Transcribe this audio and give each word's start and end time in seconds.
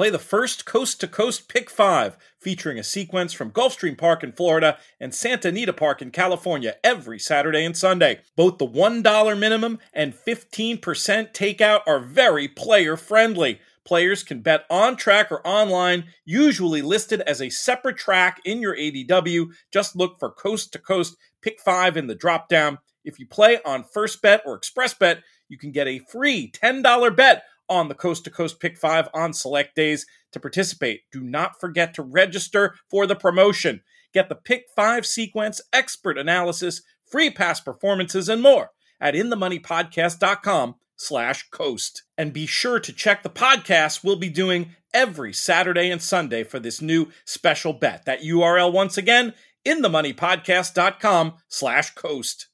Play 0.00 0.08
the 0.08 0.18
first 0.18 0.64
Coast 0.64 0.98
to 1.00 1.06
Coast 1.06 1.46
Pick 1.46 1.68
5, 1.68 2.16
featuring 2.40 2.78
a 2.78 2.82
sequence 2.82 3.34
from 3.34 3.50
Gulfstream 3.50 3.98
Park 3.98 4.24
in 4.24 4.32
Florida 4.32 4.78
and 4.98 5.14
Santa 5.14 5.48
Anita 5.48 5.74
Park 5.74 6.00
in 6.00 6.10
California 6.10 6.76
every 6.82 7.18
Saturday 7.18 7.66
and 7.66 7.76
Sunday. 7.76 8.20
Both 8.34 8.56
the 8.56 8.66
$1 8.66 9.38
minimum 9.38 9.78
and 9.92 10.14
15% 10.14 10.80
takeout 10.80 11.80
are 11.86 12.00
very 12.00 12.48
player 12.48 12.96
friendly. 12.96 13.60
Players 13.84 14.22
can 14.22 14.40
bet 14.40 14.64
on 14.70 14.96
track 14.96 15.30
or 15.30 15.46
online, 15.46 16.04
usually 16.24 16.80
listed 16.80 17.20
as 17.20 17.42
a 17.42 17.50
separate 17.50 17.98
track 17.98 18.40
in 18.46 18.62
your 18.62 18.74
ADW. 18.74 19.50
Just 19.70 19.96
look 19.96 20.18
for 20.18 20.30
Coast 20.30 20.72
to 20.72 20.78
Coast 20.78 21.14
Pick 21.42 21.60
5 21.60 21.98
in 21.98 22.06
the 22.06 22.14
drop 22.14 22.48
down. 22.48 22.78
If 23.04 23.18
you 23.18 23.26
play 23.26 23.58
on 23.66 23.84
First 23.84 24.22
Bet 24.22 24.40
or 24.46 24.54
Express 24.54 24.94
Bet, 24.94 25.22
you 25.50 25.58
can 25.58 25.72
get 25.72 25.88
a 25.88 25.98
free 25.98 26.50
$10 26.50 27.14
bet 27.14 27.42
on 27.70 27.88
the 27.88 27.94
Coast 27.94 28.24
to 28.24 28.30
Coast 28.30 28.60
Pick 28.60 28.76
5 28.76 29.08
on 29.14 29.32
select 29.32 29.74
days 29.74 30.04
to 30.32 30.40
participate. 30.40 31.02
Do 31.10 31.22
not 31.22 31.58
forget 31.58 31.94
to 31.94 32.02
register 32.02 32.74
for 32.90 33.06
the 33.06 33.16
promotion. 33.16 33.82
Get 34.12 34.28
the 34.28 34.34
Pick 34.34 34.64
5 34.76 35.06
sequence, 35.06 35.60
expert 35.72 36.18
analysis, 36.18 36.82
free 37.10 37.30
past 37.30 37.64
performances, 37.64 38.28
and 38.28 38.42
more 38.42 38.70
at 39.00 39.14
inthemoneypodcast.com 39.14 40.74
slash 40.96 41.48
coast. 41.50 42.02
And 42.18 42.32
be 42.32 42.46
sure 42.46 42.80
to 42.80 42.92
check 42.92 43.22
the 43.22 43.30
podcast 43.30 44.04
we'll 44.04 44.16
be 44.16 44.28
doing 44.28 44.74
every 44.92 45.32
Saturday 45.32 45.90
and 45.90 46.02
Sunday 46.02 46.44
for 46.44 46.58
this 46.58 46.82
new 46.82 47.08
special 47.24 47.72
bet. 47.72 48.04
That 48.04 48.22
URL 48.22 48.72
once 48.72 48.98
again, 48.98 49.32
inthemoneypodcast.com 49.66 51.34
slash 51.48 51.94
coast. 51.94 52.49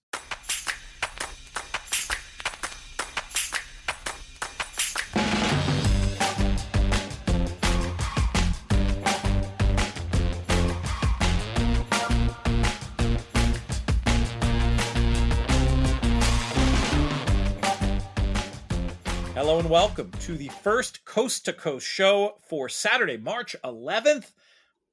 Welcome 19.77 20.11
to 20.13 20.39
the 20.39 20.49
first 20.63 21.05
Coast 21.05 21.45
to 21.45 21.53
Coast 21.53 21.87
show 21.87 22.39
for 22.49 22.67
Saturday, 22.67 23.19
March 23.19 23.55
11th, 23.63 24.33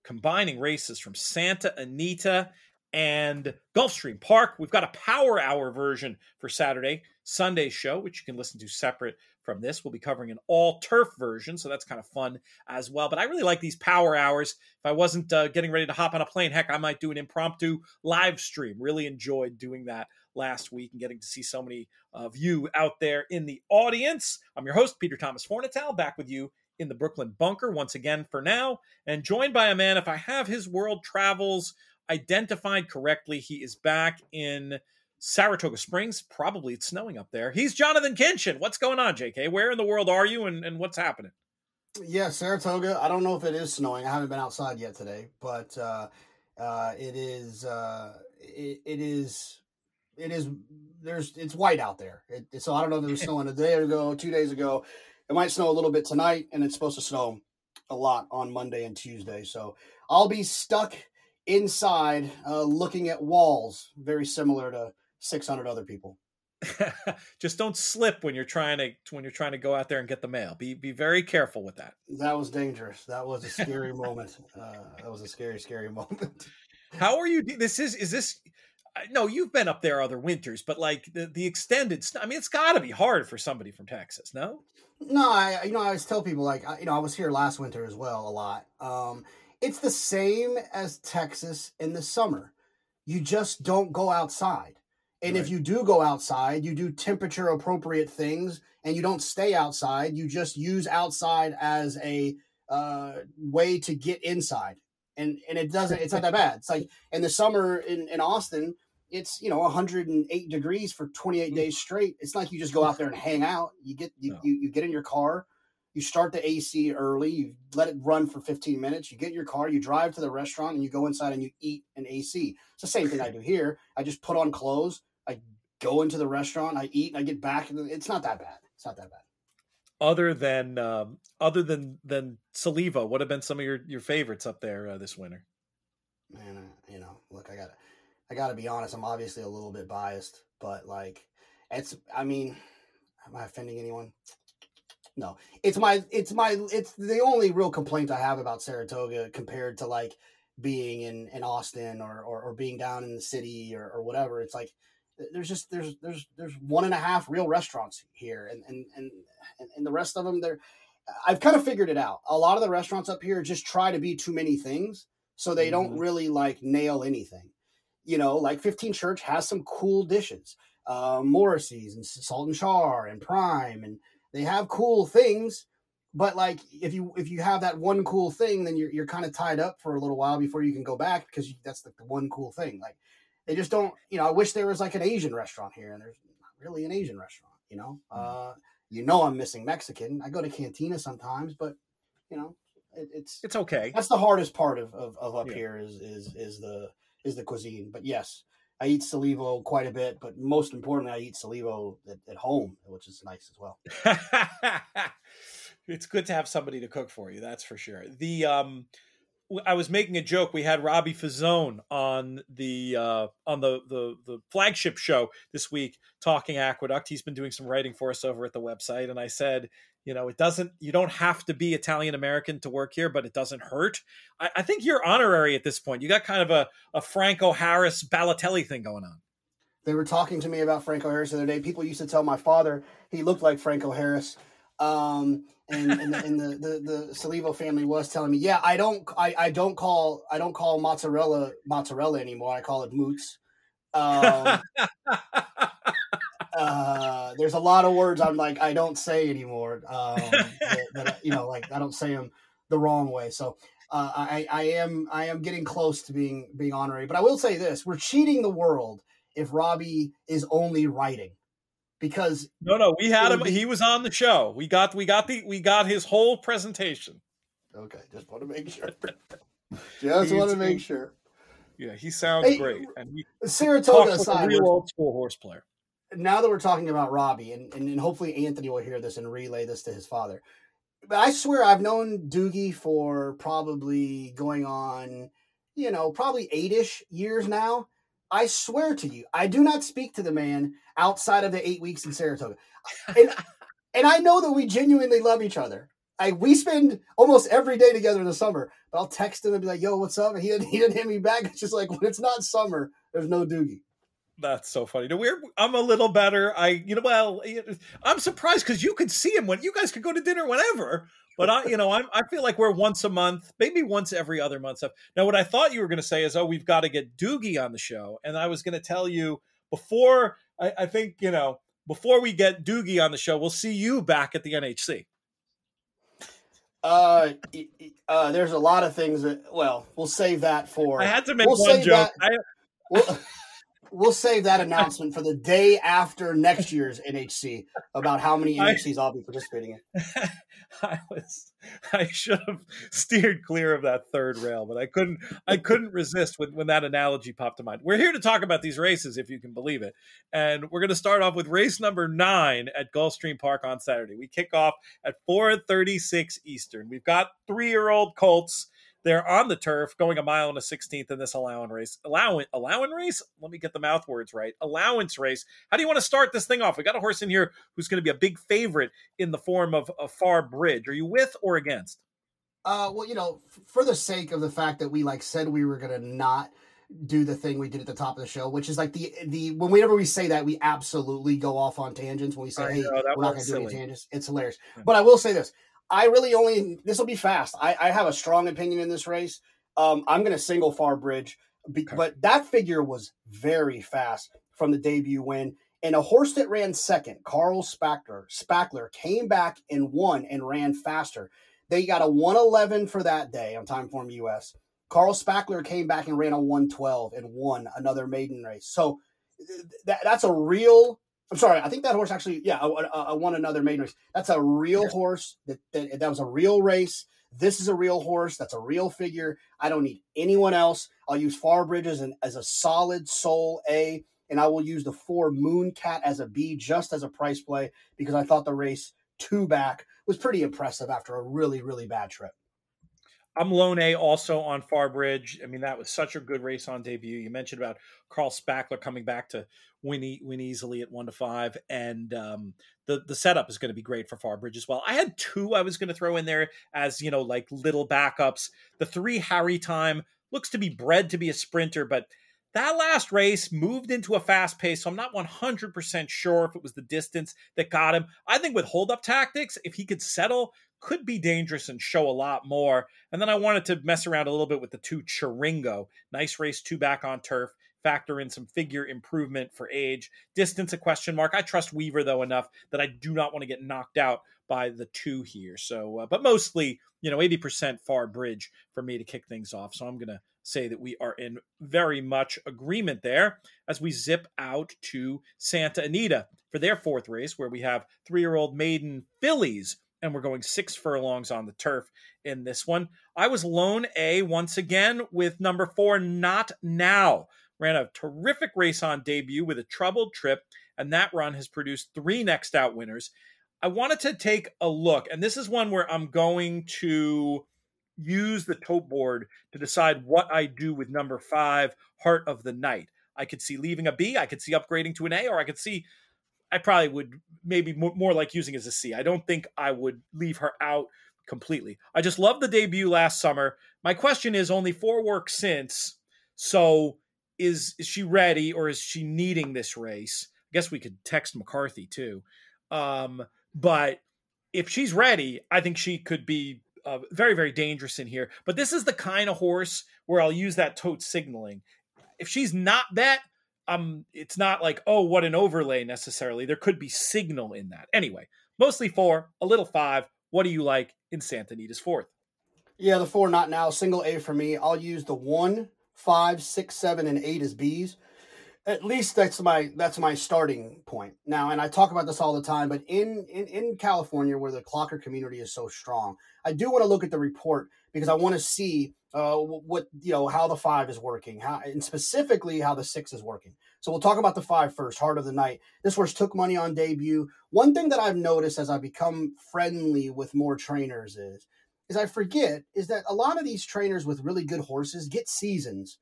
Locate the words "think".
224.61-224.83, 320.85-321.15, 411.67-411.81, 458.37-458.53, 519.25-519.47, 535.61-535.77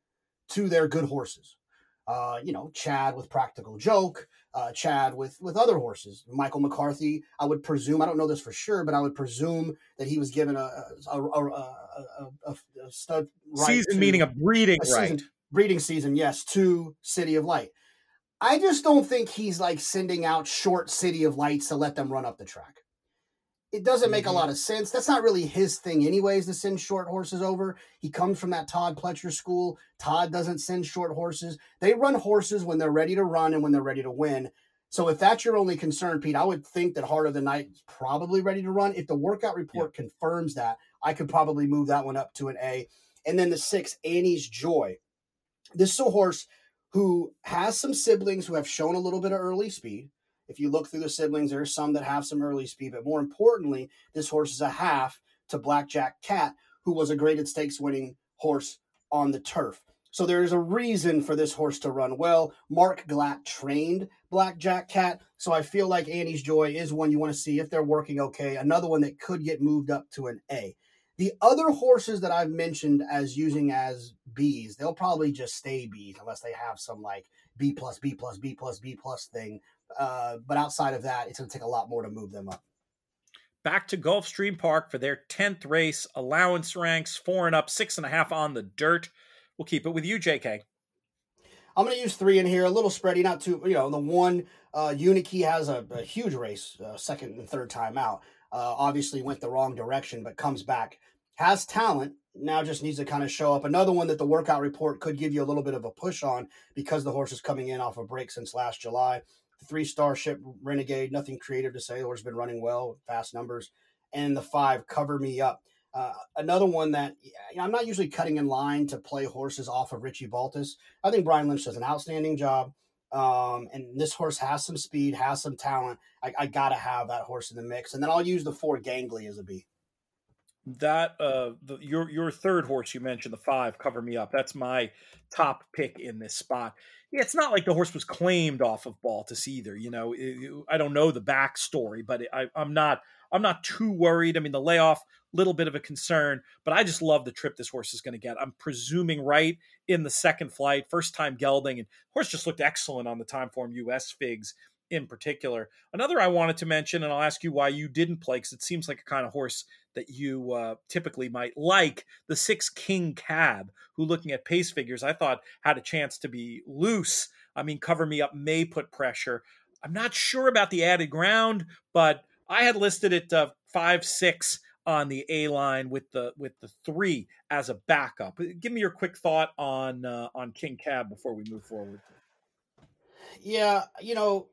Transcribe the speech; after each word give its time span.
to 0.50 0.70
their 0.70 0.88
good 0.88 1.06
horses. 1.06 1.58
Uh, 2.08 2.39
you 2.44 2.51
know, 2.51 2.72
Chad 2.74 3.15
with 3.15 3.30
Practical 3.30 3.77
Joke, 3.77 4.27
uh, 4.53 4.72
Chad 4.72 5.13
with 5.13 5.38
with 5.39 5.55
other 5.58 5.77
horses. 5.77 6.25
Michael 6.29 6.60
McCarthy, 6.60 7.24
I 7.39 7.46
would 7.46 7.63
presume, 7.63 8.01
I 8.01 8.05
don't 8.05 8.17
know 8.17 8.27
this 8.27 8.41
for 8.41 8.51
sure, 8.51 8.84
but 8.84 8.93
I 8.93 9.00
would 9.00 9.15
presume 9.15 9.75
that 9.98 10.08
he 10.08 10.20
was 10.20 10.31
given 10.31 10.55
a 10.55 10.70
a, 11.12 11.22
a, 11.22 12.27
a, 12.48 12.51
a 12.51 12.91
stud 12.91 13.27
right 13.55 13.67
season, 13.67 13.93
to, 13.93 14.00
meaning 14.00 14.22
a 14.22 14.27
breeding 14.27 14.79
right. 14.93 15.10
Season, 15.10 15.29
breeding 15.51 15.79
season, 15.79 16.15
yes, 16.15 16.43
to 16.46 16.96
City 17.01 17.36
of 17.36 17.46
Light. 17.46 17.70
I 18.39 18.58
just 18.60 18.84
don't 18.84 19.05
think 19.05 19.29
he's 19.29 19.60
like 19.60 19.79
sending 19.79 20.25
out 20.25 20.48
short 20.48 20.89
City 20.89 21.24
of 21.24 21.38
Lights 21.38 21.67
to 21.67 21.75
let 21.75 21.96
them 21.96 22.12
run 22.12 22.25
up 22.25 22.38
the 22.38 22.46
track. 22.46 22.79
It 23.71 23.85
doesn't 23.85 24.11
make 24.11 24.25
mm-hmm. 24.25 24.31
a 24.31 24.37
lot 24.37 24.49
of 24.49 24.57
sense. 24.57 24.91
That's 24.91 25.07
not 25.07 25.23
really 25.23 25.45
his 25.45 25.77
thing, 25.77 26.05
anyways, 26.05 26.45
to 26.47 26.53
send 26.53 26.79
short 26.81 27.07
horses 27.07 27.41
over. 27.41 27.77
He 27.99 28.09
comes 28.09 28.37
from 28.37 28.49
that 28.49 28.67
Todd 28.67 28.97
Pletcher 28.97 29.31
school. 29.31 29.77
Todd 29.97 30.31
doesn't 30.31 30.59
send 30.59 30.85
short 30.85 31.13
horses. 31.13 31.57
They 31.79 31.93
run 31.93 32.15
horses 32.15 32.65
when 32.65 32.77
they're 32.77 32.91
ready 32.91 33.15
to 33.15 33.23
run 33.23 33.53
and 33.53 33.63
when 33.63 33.71
they're 33.71 33.81
ready 33.81 34.03
to 34.03 34.11
win. 34.11 34.51
So 34.89 35.07
if 35.07 35.19
that's 35.19 35.45
your 35.45 35.55
only 35.55 35.77
concern, 35.77 36.19
Pete, 36.19 36.35
I 36.35 36.43
would 36.43 36.67
think 36.67 36.95
that 36.95 37.05
Heart 37.05 37.27
of 37.27 37.33
the 37.33 37.39
Night 37.39 37.69
is 37.71 37.81
probably 37.87 38.41
ready 38.41 38.61
to 38.61 38.71
run. 38.71 38.93
If 38.93 39.07
the 39.07 39.15
workout 39.15 39.55
report 39.55 39.93
yeah. 39.93 40.03
confirms 40.03 40.55
that, 40.55 40.77
I 41.01 41.13
could 41.13 41.29
probably 41.29 41.65
move 41.65 41.87
that 41.87 42.03
one 42.03 42.17
up 42.17 42.33
to 42.35 42.49
an 42.49 42.57
A. 42.61 42.89
And 43.25 43.39
then 43.39 43.51
the 43.51 43.57
six, 43.57 43.97
Annie's 44.03 44.49
Joy. 44.49 44.97
This 45.73 45.93
is 45.93 45.99
a 46.01 46.05
horse 46.05 46.45
who 46.89 47.33
has 47.43 47.79
some 47.79 47.93
siblings 47.93 48.45
who 48.45 48.55
have 48.55 48.67
shown 48.67 48.95
a 48.95 48.99
little 48.99 49.21
bit 49.21 49.31
of 49.31 49.39
early 49.39 49.69
speed. 49.69 50.09
If 50.48 50.60
you 50.60 50.69
look 50.69 50.88
through 50.88 51.01
the 51.01 51.10
siblings, 51.10 51.51
there 51.51 51.62
are 51.62 51.65
some 51.65 51.93
that 51.93 52.03
have 52.03 52.25
some 52.25 52.41
early 52.41 52.65
speed, 52.65 52.91
but 52.91 53.05
more 53.05 53.19
importantly, 53.19 53.89
this 54.13 54.29
horse 54.29 54.51
is 54.51 54.62
a 54.62 54.69
half 54.69 55.21
to 55.50 55.57
Blackjack 55.57 56.21
Cat, 56.21 56.53
who 56.83 56.93
was 56.93 57.10
a 57.10 57.15
graded 57.15 57.48
stakes 57.48 57.79
winning 57.79 58.15
horse 58.38 58.79
on 59.12 59.31
the 59.31 59.39
turf. 59.39 59.81
So 60.12 60.25
there's 60.25 60.51
a 60.51 60.60
reason 60.60 61.21
for 61.21 61.38
this 61.38 61.53
horse 61.53 61.79
to 61.79 61.91
run 61.91 62.17
well. 62.17 62.53
Mark 62.69 63.07
Glatt 63.07 63.45
trained 63.45 64.10
Blackjack 64.29 64.89
Cat, 64.89 65.21
so 65.38 65.53
I 65.53 65.62
feel 65.62 65.88
like 65.88 66.10
Annie's 66.10 66.41
Joy 66.41 66.74
is 66.75 66.91
one 66.91 67.12
you 67.12 67.19
want 67.19 67.31
to 67.31 67.39
see 67.39 67.60
if 67.60 67.69
they're 67.69 67.81
working 67.81 68.19
okay. 68.19 68.57
Another 68.57 68.88
one 68.88 69.01
that 69.01 69.19
could 69.19 69.43
get 69.43 69.62
moved 69.62 69.89
up 69.89 70.10
to 70.12 70.27
an 70.27 70.41
A. 70.51 70.75
The 71.17 71.31
other 71.41 71.69
horses 71.69 72.19
that 72.21 72.31
I've 72.31 72.50
mentioned 72.50 73.03
as 73.10 73.38
using 73.38 73.71
as 73.71 74.13
Bs, 74.33 74.75
they'll 74.75 74.93
probably 74.93 75.31
just 75.31 75.55
stay 75.55 75.88
Bs 75.88 76.19
unless 76.19 76.41
they 76.41 76.53
have 76.53 76.79
some 76.79 77.01
like 77.01 77.25
B 77.57 77.74
plus, 77.74 78.00
B 78.00 78.13
plus, 78.13 78.38
B 78.38 78.53
plus, 78.53 78.79
B 78.79 78.98
plus 79.01 79.27
thing. 79.27 79.62
Uh, 80.00 80.38
but 80.45 80.57
outside 80.57 80.93
of 80.93 81.03
that, 81.03 81.27
it's 81.27 81.39
going 81.39 81.50
to 81.50 81.53
take 81.53 81.63
a 81.63 81.69
lot 81.69 81.89
more 81.89 82.03
to 82.03 82.10
move 82.10 82.31
them 82.31 82.50
up. 82.50 82.63
Back 83.63 83.88
to 83.89 83.98
Gulfstream 83.98 84.57
Park 84.57 84.89
for 84.89 84.98
their 84.98 85.21
10th 85.29 85.69
race. 85.69 86.07
Allowance 86.15 86.75
ranks 86.75 87.15
four 87.15 87.45
and 87.45 87.55
up, 87.55 87.69
six 87.69 87.98
and 87.98 88.05
a 88.05 88.10
half 88.10 88.31
on 88.31 88.53
the 88.53 88.63
dirt. 88.63 89.10
We'll 89.57 89.65
keep 89.65 89.86
it 89.86 89.91
with 89.91 90.03
you, 90.03 90.17
JK. 90.17 90.62
I'm 91.77 91.86
going 91.86 91.95
to 91.95 92.01
use 92.01 92.15
three 92.15 92.39
in 92.39 92.45
here, 92.45 92.65
a 92.65 92.69
little 92.69 92.89
spready, 92.89 93.24
not 93.24 93.39
too, 93.39 93.62
you 93.65 93.74
know, 93.74 93.89
the 93.89 93.98
one 93.98 94.45
uh, 94.74 94.93
Unikey 94.98 95.45
has 95.45 95.69
a, 95.69 95.86
a 95.91 96.01
huge 96.01 96.33
race, 96.33 96.77
uh, 96.83 96.98
second 96.98 97.38
and 97.38 97.50
third 97.50 97.69
time 97.69 97.98
out. 97.98 98.21
Uh, 98.51 98.75
obviously 98.77 99.21
went 99.21 99.39
the 99.39 99.50
wrong 99.50 99.75
direction, 99.75 100.24
but 100.24 100.36
comes 100.36 100.63
back, 100.63 101.00
has 101.36 101.65
talent. 101.65 102.13
Now 102.36 102.63
just 102.63 102.83
needs 102.83 102.98
to 102.98 103.05
kind 103.05 103.24
of 103.24 103.31
show 103.31 103.53
up. 103.53 103.65
Another 103.65 103.91
one 103.91 104.07
that 104.07 104.17
the 104.17 104.25
workout 104.25 104.62
report 104.62 105.00
could 105.00 105.17
give 105.17 105.33
you 105.33 105.43
a 105.43 105.45
little 105.45 105.63
bit 105.63 105.74
of 105.74 105.86
a 105.86 105.91
push 105.91 106.24
on 106.24 106.48
because 106.75 107.03
the 107.03 107.12
horse 107.12 107.31
is 107.31 107.41
coming 107.41 107.69
in 107.69 107.81
off 107.81 107.98
a 107.98 108.03
break 108.05 108.31
since 108.31 108.53
last 108.53 108.81
July. 108.81 109.21
Three 109.68 109.86
star 109.86 110.15
ship 110.15 110.39
Renegade, 110.62 111.12
nothing 111.12 111.38
creative 111.39 111.74
to 111.74 111.80
say. 111.80 112.01
Horse 112.01 112.20
has 112.20 112.25
been 112.25 112.36
running 112.36 112.62
well, 112.62 112.98
fast 113.08 113.34
numbers. 113.34 113.72
And 114.13 114.36
the 114.36 114.41
five, 114.41 114.88
Cover 114.88 115.20
Me 115.20 115.39
Up. 115.39 115.62
Uh, 115.94 116.13
another 116.38 116.65
one 116.65 116.91
that 116.91 117.15
you 117.22 117.32
know, 117.56 117.63
I'm 117.63 117.72
not 117.72 117.86
usually 117.86 118.08
cutting 118.08 118.38
in 118.38 118.48
line 118.48 118.88
to 118.88 118.98
play 118.98 119.25
horses 119.25 119.68
off 119.68 119.91
of 119.91 120.03
Richie 120.03 120.27
Baltas. 120.27 120.77
I 121.03 121.12
think 121.12 121.25
Brian 121.25 121.48
Lynch 121.48 121.65
does 121.65 121.77
an 121.77 121.84
outstanding 121.84 122.38
job. 122.38 122.74
Um, 123.12 123.68
and 123.74 124.00
this 124.00 124.13
horse 124.13 124.38
has 124.38 124.65
some 124.65 124.77
speed, 124.77 125.15
has 125.15 125.41
some 125.41 125.58
talent. 125.58 126.00
I, 126.24 126.34
I 126.39 126.46
got 126.48 126.70
to 126.70 126.75
have 126.75 127.10
that 127.10 127.24
horse 127.24 127.51
in 127.51 127.58
the 127.58 127.63
mix. 127.63 127.94
And 127.94 128.01
then 128.01 128.10
I'll 128.10 128.25
use 128.25 128.44
the 128.44 128.53
four 128.53 128.80
Gangly 128.80 129.27
as 129.27 129.38
a 129.38 129.44
B. 129.44 129.65
That 130.65 131.15
uh, 131.20 131.51
the, 131.63 131.77
your 131.82 132.10
your 132.10 132.32
third 132.32 132.65
horse 132.65 132.94
you 132.94 133.00
mentioned, 133.00 133.34
the 133.34 133.38
five, 133.38 133.80
cover 133.80 134.01
me 134.01 134.15
up. 134.15 134.32
That's 134.32 134.53
my 134.53 134.91
top 135.36 135.63
pick 135.74 136.00
in 136.00 136.20
this 136.20 136.36
spot. 136.36 136.75
It's 137.12 137.36
not 137.36 137.51
like 137.51 137.65
the 137.65 137.74
horse 137.74 137.94
was 137.94 138.06
claimed 138.06 138.62
off 138.62 138.86
of 138.86 139.01
Baltas 139.01 139.48
either. 139.48 139.75
You 139.75 139.91
know, 139.91 140.13
it, 140.18 140.51
I 140.70 140.77
don't 140.77 140.94
know 140.94 141.12
the 141.12 141.22
backstory, 141.22 142.06
but 142.06 142.22
I, 142.34 142.46
I'm 142.56 142.74
not 142.74 143.01
I'm 143.32 143.41
not 143.41 143.63
too 143.63 143.91
worried. 143.91 144.38
I 144.38 144.39
mean, 144.39 144.51
the 144.51 144.62
layoff 144.62 145.03
little 145.34 145.53
bit 145.53 145.68
of 145.68 145.75
a 145.75 145.80
concern, 145.80 146.41
but 146.65 146.74
I 146.74 146.84
just 146.84 147.01
love 147.01 147.24
the 147.24 147.32
trip 147.32 147.56
this 147.56 147.70
horse 147.70 147.94
is 147.94 148.01
going 148.01 148.13
to 148.13 148.18
get. 148.18 148.41
I'm 148.41 148.53
presuming 148.58 149.24
right 149.24 149.58
in 149.88 150.03
the 150.03 150.10
second 150.10 150.51
flight, 150.53 150.89
first 150.89 151.13
time 151.13 151.36
gelding, 151.36 151.80
and 151.80 151.88
horse 152.13 152.30
just 152.30 152.48
looked 152.48 152.62
excellent 152.62 153.08
on 153.08 153.18
the 153.18 153.25
time 153.25 153.50
form 153.50 153.75
US 153.75 154.12
figs 154.12 154.53
in 154.91 155.07
particular. 155.07 155.69
Another 155.93 156.19
I 156.19 156.27
wanted 156.27 156.57
to 156.57 156.65
mention, 156.65 157.03
and 157.03 157.12
I'll 157.12 157.21
ask 157.21 157.43
you 157.43 157.51
why 157.51 157.69
you 157.69 157.88
didn't 157.88 158.21
play, 158.21 158.38
because 158.38 158.53
it 158.53 158.62
seems 158.62 158.88
like 158.88 159.00
a 159.00 159.10
kind 159.10 159.25
of 159.25 159.31
horse 159.31 159.65
that 159.95 160.10
you 160.10 160.53
uh, 160.53 160.75
typically 160.88 161.29
might 161.29 161.57
like. 161.57 162.05
The 162.27 162.36
six 162.36 162.69
King 162.69 163.13
Cab, 163.15 163.71
who 163.95 164.05
looking 164.05 164.31
at 164.31 164.45
pace 164.45 164.71
figures, 164.71 165.03
I 165.03 165.13
thought 165.13 165.41
had 165.62 165.77
a 165.77 165.81
chance 165.81 166.17
to 166.19 166.27
be 166.27 166.62
loose. 166.67 167.29
I 167.55 167.63
mean, 167.63 167.79
cover 167.79 168.05
me 168.05 168.21
up 168.21 168.36
may 168.36 168.65
put 168.65 168.91
pressure. 168.91 169.43
I'm 169.83 169.93
not 169.93 170.13
sure 170.13 170.48
about 170.48 170.69
the 170.69 170.83
added 170.83 171.10
ground, 171.10 171.65
but 171.93 172.24
I 172.48 172.63
had 172.63 172.75
listed 172.75 173.13
it 173.13 173.33
uh, 173.33 173.50
five 173.74 174.05
six 174.05 174.60
on 174.86 175.10
the 175.10 175.25
A 175.29 175.48
line 175.48 175.89
with 175.89 176.12
the 176.12 176.33
with 176.38 176.53
the 176.60 176.69
three 176.86 177.27
as 177.50 177.69
a 177.69 177.75
backup. 177.75 178.39
Give 178.60 178.71
me 178.71 178.81
your 178.81 178.91
quick 178.91 179.17
thought 179.17 179.50
on 179.57 180.05
uh, 180.05 180.29
on 180.36 180.51
King 180.51 180.77
Cab 180.77 181.10
before 181.10 181.33
we 181.33 181.43
move 181.50 181.63
forward. 181.63 182.01
Yeah, 183.41 183.83
you 184.01 184.15
know, 184.15 184.48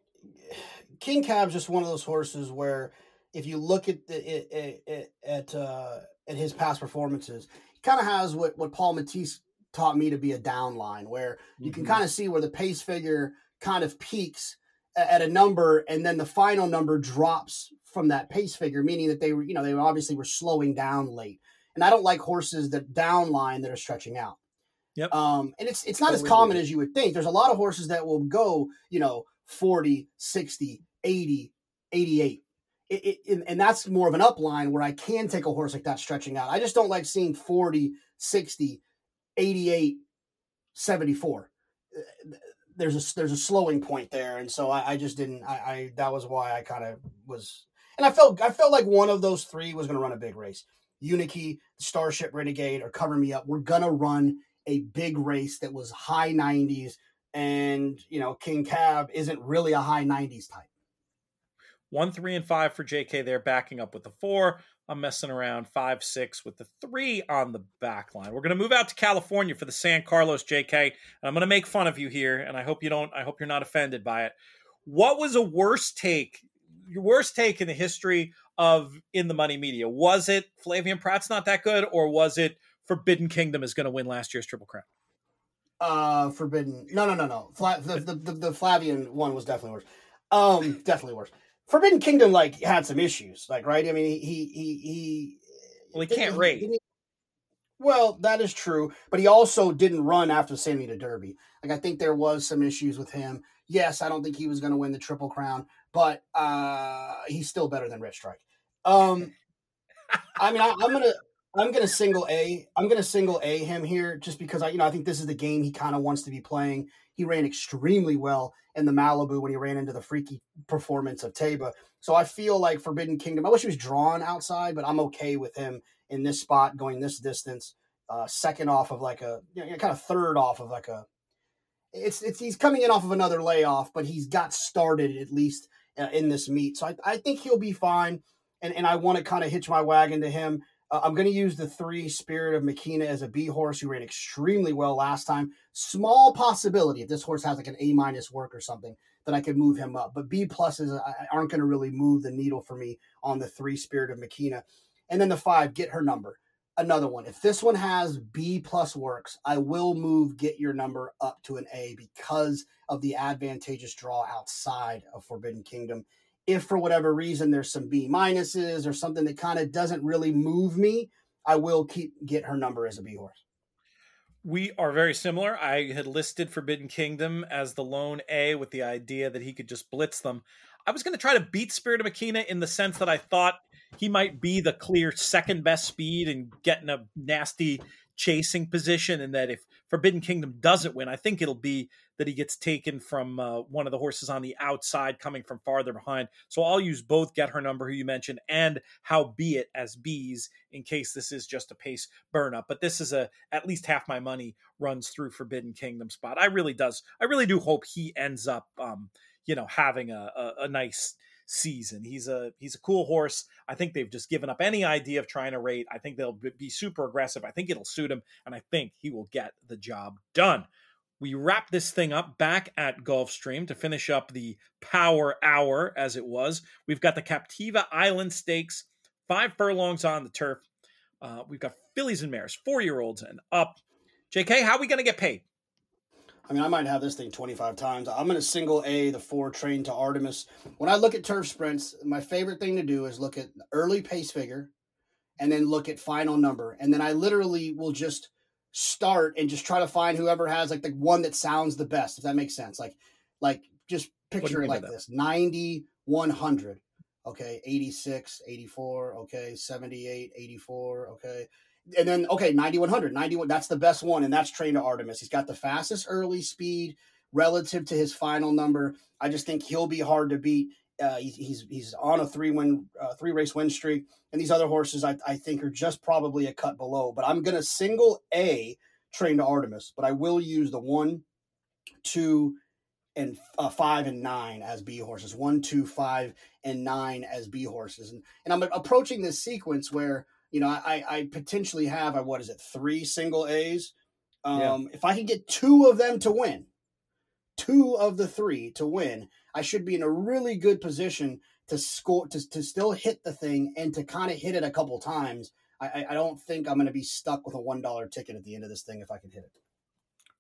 King 1.01 1.23
Cab's 1.23 1.53
just 1.53 1.69
one 1.69 1.83
of 1.83 1.89
those 1.89 2.05
horses 2.05 2.51
where 2.51 2.93
if 3.33 3.47
you 3.47 3.59
look 3.59 3.89
at 3.89 4.07
the, 4.07 5.11
at 5.27 5.55
uh, 5.55 5.99
at 6.29 6.37
his 6.37 6.53
past 6.53 6.81
performances, 6.81 7.49
he 7.75 7.81
kind 7.83 8.01
of 8.01 8.07
has 8.07 8.35
what 8.35 8.57
what 8.59 8.73
Paul 8.73 8.97
Matties 8.97 9.41
taught 9.73 9.97
me 9.97 10.11
to 10.11 10.19
be 10.19 10.33
a 10.33 10.39
down 10.39 10.77
line, 10.77 11.09
where 11.09 11.39
you 11.59 11.71
mm-hmm. 11.71 11.83
can 11.83 11.87
kind 11.87 12.05
of 12.05 12.11
see 12.11 12.29
where 12.29 12.41
the 12.41 12.51
pace 12.51 12.83
figure 12.83 13.33
kind 13.61 13.85
of 13.85 13.99
peaks 13.99 14.57
at 14.97 15.23
a 15.23 15.29
number, 15.29 15.85
and 15.89 16.05
then 16.05 16.17
the 16.17 16.27
final 16.27 16.67
number 16.67 16.99
drops 16.99 17.73
from 17.85 18.09
that 18.09 18.29
pace 18.29 18.57
figure, 18.57 18.83
meaning 18.83 19.09
that 19.09 19.21
they 19.21 19.33
were, 19.33 19.43
you 19.43 19.55
know, 19.55 19.63
they 19.63 19.73
obviously 19.73 20.17
were 20.17 20.25
slowing 20.25 20.75
down 20.75 21.07
late. 21.07 21.41
And 21.75 21.85
I 21.85 21.91
don't 21.91 22.03
like 22.03 22.21
horses 22.21 22.71
that 22.71 22.93
down 22.93 23.31
line 23.31 23.63
that 23.63 23.71
are 23.71 23.77
stretching 23.77 24.17
out. 24.17 24.37
Yep. 24.97 25.15
Um, 25.15 25.55
and 25.61 25.69
it's 25.69 25.85
it's 25.85 26.01
not 26.01 26.09
totally 26.09 26.25
as 26.25 26.29
common 26.29 26.57
as 26.57 26.71
you 26.71 26.77
would 26.79 26.93
think. 26.93 27.15
There's 27.15 27.27
a 27.27 27.31
lot 27.31 27.53
of 27.53 27.57
horses 27.57 27.89
that 27.89 28.05
will 28.05 28.25
go, 28.25 28.69
you 28.91 28.99
know, 28.99 29.25
40, 29.49 30.09
60, 30.17 30.83
80, 31.05 31.53
88. 31.93 32.43
It, 32.91 32.95
it, 32.95 33.45
and 33.47 33.61
that's 33.61 33.87
more 33.87 34.09
of 34.09 34.15
an 34.15 34.23
upline 34.23 34.71
where 34.71 34.83
I 34.83 34.93
can 34.93 35.29
take 35.29 35.45
a 35.45 35.53
horse 35.53 35.75
like 35.75 35.85
that 35.85 35.99
stretching 35.99 36.39
out. 36.39 36.49
I 36.49 36.59
just 36.59 36.75
don't 36.75 36.89
like 36.89 37.05
seeing 37.05 37.35
40, 37.35 37.93
60, 38.17 38.81
88, 39.37 39.97
74 40.73 41.51
there's 42.79 42.95
a 42.95 43.15
there's 43.15 43.33
a 43.33 43.37
slowing 43.37 43.81
point 43.81 44.11
there, 44.11 44.39
and 44.39 44.51
so 44.51 44.71
I, 44.71 44.93
I 44.93 44.97
just 44.97 45.17
didn't. 45.17 45.43
I, 45.45 45.53
I 45.53 45.93
that 45.97 46.13
was 46.13 46.25
why 46.25 46.53
I 46.53 46.63
kind 46.63 46.85
of 46.85 46.99
was, 47.27 47.67
and 47.99 48.07
I 48.07 48.11
felt 48.11 48.41
I 48.41 48.51
felt 48.51 48.73
like 48.73 48.87
one 48.87 49.11
of 49.11 49.21
those 49.21 49.45
three 49.45 49.75
was 49.75 49.87
going 49.87 49.97
to 49.97 50.03
run 50.03 50.13
a 50.13 50.17
big 50.17 50.37
race. 50.37 50.65
Uniki, 51.03 51.59
Starship 51.79 52.31
Renegade, 52.33 52.83
or 52.83 52.91
Cover 52.91 53.17
Me 53.17 53.33
Up. 53.33 53.47
We're 53.47 53.59
gonna 53.59 53.91
run 53.91 54.39
a 54.67 54.81
big 54.81 55.19
race 55.19 55.59
that 55.59 55.73
was 55.73 55.91
high 55.91 56.33
90s, 56.33 56.95
and 57.35 57.99
you 58.09 58.21
know 58.21 58.35
King 58.35 58.65
Cab 58.65 59.11
isn't 59.13 59.41
really 59.41 59.73
a 59.73 59.81
high 59.81 60.05
90s 60.05 60.51
type. 60.51 60.69
One, 61.91 62.13
three, 62.13 62.35
and 62.35 62.45
five 62.45 62.75
for 62.75 62.85
JK 62.85 63.25
there, 63.25 63.39
backing 63.39 63.81
up 63.81 63.95
with 63.95 64.05
the 64.05 64.11
four. 64.11 64.61
I'm 64.91 65.01
messing 65.01 65.31
around 65.31 65.69
five, 65.69 66.03
six 66.03 66.45
with 66.45 66.57
the 66.57 66.67
three 66.81 67.23
on 67.29 67.53
the 67.53 67.65
back 67.81 68.15
line. 68.15 68.33
We're 68.33 68.41
going 68.41 68.57
to 68.57 68.63
move 68.63 68.73
out 68.73 68.89
to 68.89 68.95
California 68.95 69.55
for 69.55 69.65
the 69.65 69.73
San 69.73 70.03
Carlos 70.03 70.45
JK. 70.45 70.73
And 70.73 70.93
I'm 71.23 71.35
going 71.35 71.41
to 71.41 71.47
make 71.47 71.67
fun 71.67 71.87
of 71.87 71.99
you 71.99 72.09
here, 72.09 72.39
and 72.39 72.57
I 72.57 72.63
hope 72.63 72.83
you 72.83 72.91
don't. 72.91 73.13
I 73.15 73.23
hope 73.23 73.41
you're 73.41 73.47
not 73.47 73.63
offended 73.63 74.05
by 74.05 74.25
it. 74.25 74.33
What 74.85 75.19
was 75.19 75.35
a 75.35 75.43
worst 75.43 75.99
take? 75.99 76.41
Your 76.87 77.03
worst 77.03 77.37
take 77.37 77.61
in 77.61 77.69
the 77.69 77.75
history 77.75 78.33
of 78.57 79.01
in 79.13 79.29
the 79.29 79.35
money 79.35 79.57
media 79.57 79.89
was 79.89 80.29
it 80.29 80.47
Flavien 80.67 81.01
Prat's 81.01 81.31
not 81.31 81.45
that 81.47 81.63
good, 81.63 81.87
or 81.93 82.09
was 82.09 82.39
it 82.39 82.59
Forbidden 82.87 83.29
Kingdom 83.29 83.63
is 83.63 83.75
going 83.75 83.85
to 83.85 83.91
win 83.91 84.07
last 84.07 84.35
year's 84.35 84.47
Triple 84.47 84.67
Crown? 84.67 84.85
Uh, 85.81 86.31
Forbidden. 86.31 86.87
No, 86.91 87.07
no, 87.07 87.15
no, 87.15 87.27
no. 87.27 87.51
Fla- 87.55 87.81
the, 87.81 88.01
the, 88.01 88.15
the 88.15 88.33
the 88.33 88.51
Flavien 88.51 89.09
one 89.11 89.35
was 89.35 89.45
definitely 89.45 89.73
worse. 89.73 89.85
Um, 90.31 90.81
definitely 90.85 91.15
worse. 91.15 91.31
Forbidden 91.67 92.01
Kingdom 92.01 92.33
like 92.33 92.61
had 92.63 92.87
some 92.87 92.99
issues, 92.99 93.47
like 93.49 93.67
right. 93.67 93.87
I 93.87 93.93
mean, 93.93 94.21
he 94.21 94.47
he 94.47 94.79
he. 94.79 95.39
Well, 95.93 96.07
he 96.07 96.15
can't 96.15 96.33
he, 96.33 96.39
rate. 96.39 96.59
He, 96.61 96.79
well, 97.79 98.19
that 98.23 98.41
is 98.41 98.53
true, 98.53 98.93
but 99.11 99.21
he 99.21 99.29
also 99.29 99.71
didn't 99.71 100.05
run 100.05 100.31
after 100.31 100.55
the 100.55 100.59
Santa 100.59 100.79
Anita 100.79 100.97
Derby. 100.97 101.37
Like 101.63 101.73
I 101.73 101.77
think 101.77 101.99
there 101.99 102.15
was 102.15 102.47
some 102.47 102.63
issues 102.63 102.99
with 102.99 103.11
him. 103.11 103.43
Yes, 103.69 104.03
I 104.03 104.09
don't 104.09 104.25
think 104.25 104.37
he 104.37 104.49
was 104.49 104.61
going 104.61 104.73
to 104.73 104.77
win 104.77 104.93
the 104.93 104.99
Triple 104.99 105.29
Crown, 105.29 105.67
but 105.93 106.25
uh, 106.35 107.15
he's 107.29 107.49
still 107.49 107.69
better 107.69 107.89
than 107.89 108.01
red 108.01 108.15
Strike. 108.15 108.41
Um, 108.85 109.33
I 110.41 110.51
mean, 110.51 110.63
I, 110.63 110.71
I'm 110.71 110.93
gonna 110.93 111.13
I'm 111.57 111.73
gonna 111.73 111.89
single 111.89 112.27
A. 112.31 112.67
I'm 112.77 112.89
gonna 112.89 113.03
single 113.03 113.41
A 113.43 113.59
him 113.59 113.83
here 113.85 114.17
just 114.17 114.39
because 114.39 114.63
I, 114.63 114.69
you 114.69 114.79
know, 114.79 114.87
I 114.87 114.91
think 114.91 115.07
this 115.07 115.21
is 115.21 115.27
the 115.27 115.35
game 115.35 115.63
he 115.63 115.73
kind 115.73 115.95
of 115.95 116.03
wants 116.03 116.23
to 116.23 116.31
be 116.31 116.41
playing. 116.41 116.89
He 117.15 117.25
ran 117.25 117.45
extremely 117.45 118.17
well 118.17 118.55
in 118.75 118.85
the 118.85 118.93
Malibu 118.93 119.41
when 119.41 119.51
he 119.51 119.57
ran 119.57 119.77
into 119.77 119.93
the 119.93 120.03
freaky 120.03 120.41
performance 120.69 121.25
of 121.25 121.33
Taiba. 121.33 121.73
So 122.01 122.15
I 122.15 122.25
feel 122.25 122.59
like 122.59 122.81
Forbidden 122.81 123.19
Kingdom. 123.19 123.45
I 123.45 123.49
wish 123.49 123.63
he 123.63 123.67
was 123.67 123.77
drawn 123.77 124.23
outside, 124.23 124.75
but 124.75 124.87
I'm 124.87 125.01
okay 125.01 125.37
with 125.37 125.57
him 125.57 125.83
in 126.11 126.23
this 126.23 126.41
spot 126.41 126.77
going 126.77 127.01
this 127.01 127.19
distance. 127.19 127.75
Uh, 128.09 128.27
second 128.27 128.69
off 128.69 128.91
of 128.91 129.03
like 129.03 129.21
a, 129.21 129.41
you 129.55 129.67
know, 129.67 129.77
kind 129.77 129.93
of 129.93 130.01
third 130.03 130.37
off 130.37 130.61
of 130.61 130.71
like 130.71 130.89
a. 130.89 131.07
It's 131.93 132.23
it's 132.23 132.39
he's 132.39 132.57
coming 132.57 132.83
in 132.83 132.91
off 132.91 133.05
of 133.05 133.11
another 133.11 133.43
layoff, 133.43 133.93
but 133.93 134.05
he's 134.05 134.27
got 134.27 134.53
started 134.53 135.17
at 135.17 135.33
least 135.33 135.69
uh, 135.99 136.09
in 136.13 136.29
this 136.29 136.49
meet. 136.49 136.77
So 136.77 136.87
I, 136.87 136.95
I 137.05 137.17
think 137.17 137.41
he'll 137.41 137.59
be 137.59 137.73
fine. 137.73 138.23
And 138.63 138.75
and 138.75 138.87
I 138.87 138.97
want 138.97 139.19
to 139.19 139.25
kind 139.25 139.45
of 139.45 139.51
hitch 139.51 139.69
my 139.69 139.81
wagon 139.81 140.21
to 140.21 140.31
him. 140.31 140.63
Uh, 140.91 141.01
I'm 141.03 141.15
going 141.15 141.29
to 141.29 141.35
use 141.35 141.57
the 141.57 141.69
three 141.69 142.09
Spirit 142.09 142.55
of 142.55 142.63
Makina 142.63 143.07
as 143.07 143.23
a 143.23 143.29
B 143.29 143.47
horse 143.47 143.81
who 143.81 143.89
ran 143.89 144.03
extremely 144.03 144.73
well 144.73 144.97
last 144.97 145.25
time. 145.25 145.53
Small 145.73 146.33
possibility 146.33 147.03
if 147.03 147.09
this 147.09 147.23
horse 147.23 147.45
has 147.45 147.57
like 147.59 147.67
an 147.67 147.77
A 147.79 147.93
minus 147.93 148.33
work 148.33 148.55
or 148.55 148.61
something 148.61 148.97
that 149.27 149.35
I 149.35 149.41
could 149.41 149.59
move 149.59 149.77
him 149.77 149.97
up, 149.97 150.15
but 150.15 150.29
B 150.29 150.47
pluses 150.47 150.99
aren't 151.31 151.51
going 151.51 151.61
to 151.61 151.67
really 151.67 151.91
move 151.91 152.23
the 152.23 152.31
needle 152.31 152.63
for 152.63 152.77
me 152.77 152.99
on 153.23 153.39
the 153.39 153.47
three 153.47 153.77
Spirit 153.77 154.11
of 154.11 154.19
Makina. 154.19 154.63
And 155.11 155.21
then 155.21 155.29
the 155.29 155.37
five, 155.37 155.75
get 155.75 155.91
her 155.91 156.03
number. 156.03 156.39
Another 156.79 157.09
one. 157.09 157.27
If 157.27 157.43
this 157.43 157.63
one 157.63 157.75
has 157.75 158.19
B 158.19 158.61
plus 158.61 158.95
works, 158.95 159.39
I 159.45 159.59
will 159.59 159.95
move 159.95 160.37
get 160.37 160.61
your 160.61 160.73
number 160.73 161.13
up 161.21 161.43
to 161.43 161.57
an 161.57 161.67
A 161.75 161.97
because 161.99 162.65
of 162.89 163.01
the 163.01 163.17
advantageous 163.17 163.95
draw 163.95 164.25
outside 164.27 165.03
of 165.13 165.25
Forbidden 165.25 165.63
Kingdom 165.65 166.07
if 166.49 166.65
for 166.65 166.79
whatever 166.79 167.15
reason 167.15 167.51
there's 167.51 167.71
some 167.71 167.89
B 167.89 168.09
minuses 168.09 168.87
or 168.87 168.95
something 168.95 169.27
that 169.27 169.37
kind 169.37 169.59
of 169.59 169.71
doesn't 169.71 170.03
really 170.03 170.33
move 170.33 170.79
me, 170.79 171.11
I 171.47 171.57
will 171.57 171.85
keep 171.85 172.15
get 172.25 172.47
her 172.47 172.57
number 172.57 172.87
as 172.87 172.99
a 172.99 173.03
B 173.03 173.15
horse. 173.15 173.45
We 174.43 174.73
are 174.79 174.91
very 174.91 175.13
similar. 175.13 175.59
I 175.59 175.93
had 175.93 176.07
listed 176.07 176.49
Forbidden 176.49 176.89
Kingdom 176.89 177.45
as 177.51 177.75
the 177.75 177.85
lone 177.85 178.23
A 178.31 178.55
with 178.55 178.71
the 178.71 178.83
idea 178.83 179.29
that 179.29 179.43
he 179.43 179.53
could 179.53 179.69
just 179.69 179.91
blitz 179.91 180.21
them. 180.23 180.43
I 180.87 180.91
was 180.91 181.03
going 181.03 181.13
to 181.13 181.21
try 181.21 181.35
to 181.35 181.47
beat 181.53 181.71
Spirit 181.71 182.01
of 182.01 182.07
Makina 182.07 182.47
in 182.47 182.61
the 182.61 182.67
sense 182.67 182.97
that 182.97 183.11
I 183.11 183.19
thought 183.19 183.57
he 183.99 184.09
might 184.09 184.41
be 184.41 184.63
the 184.63 184.73
clear 184.73 185.13
second 185.15 185.65
best 185.65 185.85
speed 185.85 186.29
and 186.29 186.51
get 186.63 186.81
in 186.81 186.89
a 186.89 187.05
nasty 187.15 187.83
chasing 188.17 188.69
position, 188.69 189.21
and 189.21 189.35
that 189.35 189.51
if 189.51 189.61
Forbidden 189.89 190.23
Kingdom 190.23 190.55
doesn't 190.61 190.95
win, 190.95 191.09
I 191.09 191.17
think 191.17 191.43
it'll 191.43 191.55
be 191.55 191.91
that 192.19 192.29
he 192.29 192.35
gets 192.35 192.57
taken 192.57 193.01
from 193.01 193.41
uh, 193.41 193.61
one 193.63 193.87
of 193.87 193.91
the 193.91 193.99
horses 193.99 194.29
on 194.29 194.43
the 194.43 194.57
outside 194.61 195.19
coming 195.19 195.43
from 195.43 195.61
farther 195.65 195.93
behind. 195.93 196.29
So 196.49 196.63
I'll 196.63 196.81
use 196.81 197.01
both 197.01 197.35
Get 197.35 197.51
Her 197.51 197.61
Number, 197.61 197.89
who 197.89 197.95
you 197.95 198.05
mentioned, 198.05 198.41
and 198.49 198.81
How 199.03 199.35
Be 199.37 199.57
It 199.57 199.71
as 199.75 199.97
Bees 199.97 200.51
in 200.73 200.83
case 200.83 201.13
this 201.13 201.33
is 201.33 201.47
just 201.47 201.71
a 201.71 201.75
pace 201.75 202.09
burn 202.33 202.55
up. 202.55 202.67
But 202.69 202.81
this 202.81 203.01
is 203.01 203.13
a 203.13 203.31
at 203.53 203.67
least 203.67 203.87
half 203.87 204.09
my 204.09 204.21
money 204.21 204.57
runs 204.79 205.09
through 205.09 205.31
Forbidden 205.31 205.73
Kingdom 205.73 206.11
spot. 206.11 206.41
I 206.41 206.47
really 206.47 206.75
does. 206.75 207.03
I 207.21 207.25
really 207.25 207.47
do 207.47 207.61
hope 207.61 207.85
he 207.87 208.13
ends 208.17 208.47
up, 208.47 208.69
um, 208.79 209.11
you 209.47 209.55
know, 209.55 209.67
having 209.67 210.11
a, 210.11 210.31
a, 210.37 210.53
a 210.65 210.69
nice 210.69 211.15
season. 211.49 212.05
He's 212.05 212.29
a 212.29 212.53
he's 212.59 212.75
a 212.75 212.81
cool 212.81 213.07
horse. 213.07 213.47
I 213.67 213.75
think 213.75 213.93
they've 213.93 214.11
just 214.11 214.31
given 214.31 214.51
up 214.51 214.61
any 214.61 214.85
idea 214.85 215.19
of 215.21 215.27
trying 215.27 215.53
to 215.53 215.59
rate. 215.59 215.87
I 215.91 215.99
think 215.99 216.17
they'll 216.17 216.39
be 216.59 216.71
super 216.71 217.07
aggressive. 217.07 217.45
I 217.45 217.51
think 217.51 217.71
it'll 217.71 217.85
suit 217.85 218.11
him, 218.11 218.23
and 218.47 218.55
I 218.55 218.63
think 218.71 218.93
he 218.99 219.11
will 219.11 219.29
get 219.33 219.53
the 219.67 219.77
job 219.77 220.19
done. 220.35 220.67
We 221.21 221.35
wrap 221.35 221.71
this 221.71 221.91
thing 221.91 222.13
up 222.13 222.39
back 222.39 222.73
at 222.77 223.03
Gulfstream 223.03 223.67
to 223.69 223.75
finish 223.75 224.09
up 224.09 224.33
the 224.33 224.57
power 224.81 225.37
hour, 225.43 225.93
as 225.97 226.17
it 226.17 226.25
was. 226.25 226.63
We've 226.87 227.01
got 227.01 227.17
the 227.17 227.23
Captiva 227.23 227.87
Island 227.91 228.33
Stakes, 228.33 228.85
five 229.27 229.53
furlongs 229.55 230.05
on 230.05 230.23
the 230.23 230.31
turf. 230.31 230.59
Uh, 231.21 231.43
we've 231.49 231.61
got 231.61 231.75
fillies 231.97 232.23
and 232.23 232.31
mares, 232.31 232.57
four 232.65 232.81
year 232.81 233.01
olds 233.01 233.23
and 233.23 233.41
up. 233.51 233.79
JK, 234.33 234.63
how 234.63 234.77
are 234.77 234.81
we 234.81 234.87
going 234.87 234.99
to 234.99 235.05
get 235.05 235.17
paid? 235.17 235.43
I 236.49 236.55
mean, 236.55 236.63
I 236.63 236.69
might 236.69 236.87
have 236.87 237.03
this 237.03 237.15
thing 237.15 237.31
25 237.31 237.77
times. 237.77 238.09
I'm 238.09 238.27
going 238.27 238.39
to 238.39 238.43
single 238.43 238.83
A 238.87 239.11
the 239.11 239.19
four 239.19 239.51
train 239.51 239.83
to 239.85 239.93
Artemis. 239.93 240.47
When 240.79 240.89
I 240.89 240.97
look 240.97 241.15
at 241.15 241.25
turf 241.25 241.47
sprints, 241.47 241.95
my 242.05 242.21
favorite 242.21 242.59
thing 242.59 242.77
to 242.77 242.83
do 242.83 243.05
is 243.05 243.21
look 243.21 243.37
at 243.37 243.55
the 243.55 243.65
early 243.73 244.01
pace 244.01 244.31
figure 244.31 244.71
and 245.39 245.53
then 245.53 245.69
look 245.69 245.89
at 245.89 246.01
final 246.01 246.37
number. 246.37 246.77
And 246.81 246.93
then 246.93 247.03
I 247.03 247.13
literally 247.13 247.75
will 247.75 247.93
just 247.93 248.31
start 248.73 249.35
and 249.39 249.49
just 249.49 249.67
try 249.67 249.81
to 249.81 249.89
find 249.89 250.17
whoever 250.17 250.47
has 250.47 250.71
like 250.71 250.83
the 250.83 250.91
one 250.91 251.23
that 251.23 251.35
sounds 251.35 251.77
the 251.77 251.85
best, 251.85 252.19
if 252.19 252.25
that 252.25 252.37
makes 252.37 252.55
sense. 252.55 252.79
Like, 252.79 252.97
like 253.41 253.63
just 253.89 254.11
picture 254.31 254.63
it 254.63 254.69
like 254.69 254.83
this 254.83 255.09
90, 255.09 255.85
100. 256.05 256.81
Okay. 257.27 257.61
86, 257.65 258.43
84. 258.47 259.15
Okay. 259.17 259.55
78, 259.55 260.33
84. 260.37 261.09
Okay 261.09 261.49
and 261.97 262.07
then 262.07 262.27
okay 262.29 262.53
9100 262.53 263.13
91 263.13 263.49
that's 263.49 263.67
the 263.67 263.77
best 263.77 264.03
one 264.03 264.25
and 264.25 264.33
that's 264.33 264.51
trained 264.51 264.75
to 264.75 264.83
artemis 264.83 265.21
he's 265.21 265.29
got 265.29 265.47
the 265.47 265.55
fastest 265.55 266.07
early 266.09 266.43
speed 266.43 266.97
relative 267.33 267.85
to 267.87 267.95
his 267.95 268.13
final 268.13 268.53
number 268.53 268.95
i 269.21 269.29
just 269.29 269.47
think 269.47 269.63
he'll 269.63 269.87
be 269.87 270.01
hard 270.01 270.31
to 270.31 270.39
beat 270.39 270.69
uh, 271.01 271.17
he's 271.17 271.67
he's 271.69 271.95
on 272.01 272.21
a 272.21 272.27
three 272.27 272.51
win 272.51 272.87
uh, 273.01 273.15
three 273.15 273.33
race 273.33 273.55
win 273.55 273.71
streak 273.71 274.05
and 274.33 274.41
these 274.41 274.51
other 274.51 274.67
horses 274.67 275.05
I, 275.05 275.17
I 275.27 275.37
think 275.37 275.63
are 275.63 275.71
just 275.71 276.03
probably 276.03 276.47
a 276.47 276.53
cut 276.53 276.77
below 276.77 277.13
but 277.15 277.27
i'm 277.27 277.43
gonna 277.43 277.63
single 277.63 278.23
a 278.35 278.77
train 279.13 279.37
to 279.39 279.45
artemis 279.45 279.93
but 279.97 280.05
i 280.05 280.13
will 280.13 280.41
use 280.41 280.71
the 280.71 280.81
one 280.81 281.23
two 282.03 282.55
and 283.17 283.37
uh, 283.59 283.69
five 283.69 284.07
and 284.07 284.23
nine 284.23 284.63
as 284.63 284.81
B 284.81 284.99
horses, 284.99 285.35
one, 285.35 285.61
two, 285.61 285.85
five, 285.85 286.35
and 286.63 286.85
nine 286.85 287.25
as 287.25 287.49
B 287.49 287.65
horses, 287.65 288.13
and 288.13 288.23
and 288.45 288.55
I'm 288.55 288.63
approaching 288.71 289.21
this 289.21 289.43
sequence 289.43 289.91
where 289.91 290.25
you 290.51 290.61
know, 290.61 290.69
I, 290.69 291.05
I 291.09 291.29
potentially 291.31 291.87
have, 291.87 292.17
I, 292.17 292.21
what 292.21 292.41
is 292.41 292.49
it, 292.49 292.61
three 292.61 293.05
single 293.05 293.47
A's. 293.47 293.93
Um, 294.45 294.61
yeah. 294.61 294.79
If 294.93 295.05
I 295.05 295.15
can 295.15 295.27
get 295.27 295.47
two 295.47 295.87
of 295.87 295.99
them 295.99 296.19
to 296.21 296.31
win, 296.31 296.65
two 297.69 297.97
of 297.97 298.17
the 298.17 298.27
three 298.27 298.71
to 298.73 298.87
win, 298.87 299.29
I 299.55 299.63
should 299.63 299.85
be 299.85 299.95
in 299.95 300.03
a 300.03 300.11
really 300.11 300.57
good 300.57 300.81
position 300.81 301.41
to 301.69 301.77
score, 301.77 302.27
to, 302.29 302.51
to 302.51 302.63
still 302.63 302.93
hit 302.93 303.23
the 303.25 303.33
thing 303.33 303.75
and 303.77 303.93
to 303.95 304.05
kind 304.05 304.31
of 304.31 304.39
hit 304.39 304.55
it 304.55 304.65
a 304.65 304.71
couple 304.71 304.99
times. 304.99 305.53
I, 305.81 306.07
I 306.09 306.15
don't 306.15 306.41
think 306.41 306.67
I'm 306.67 306.75
going 306.75 306.87
to 306.87 306.93
be 306.93 307.03
stuck 307.03 307.47
with 307.47 307.55
a 307.55 307.59
$1 307.59 308.11
ticket 308.11 308.37
at 308.37 308.45
the 308.45 308.55
end 308.55 308.65
of 308.65 308.71
this 308.71 308.83
thing 308.83 309.01
if 309.01 309.11
I 309.11 309.19
can 309.19 309.31
hit 309.31 309.45
it 309.45 309.53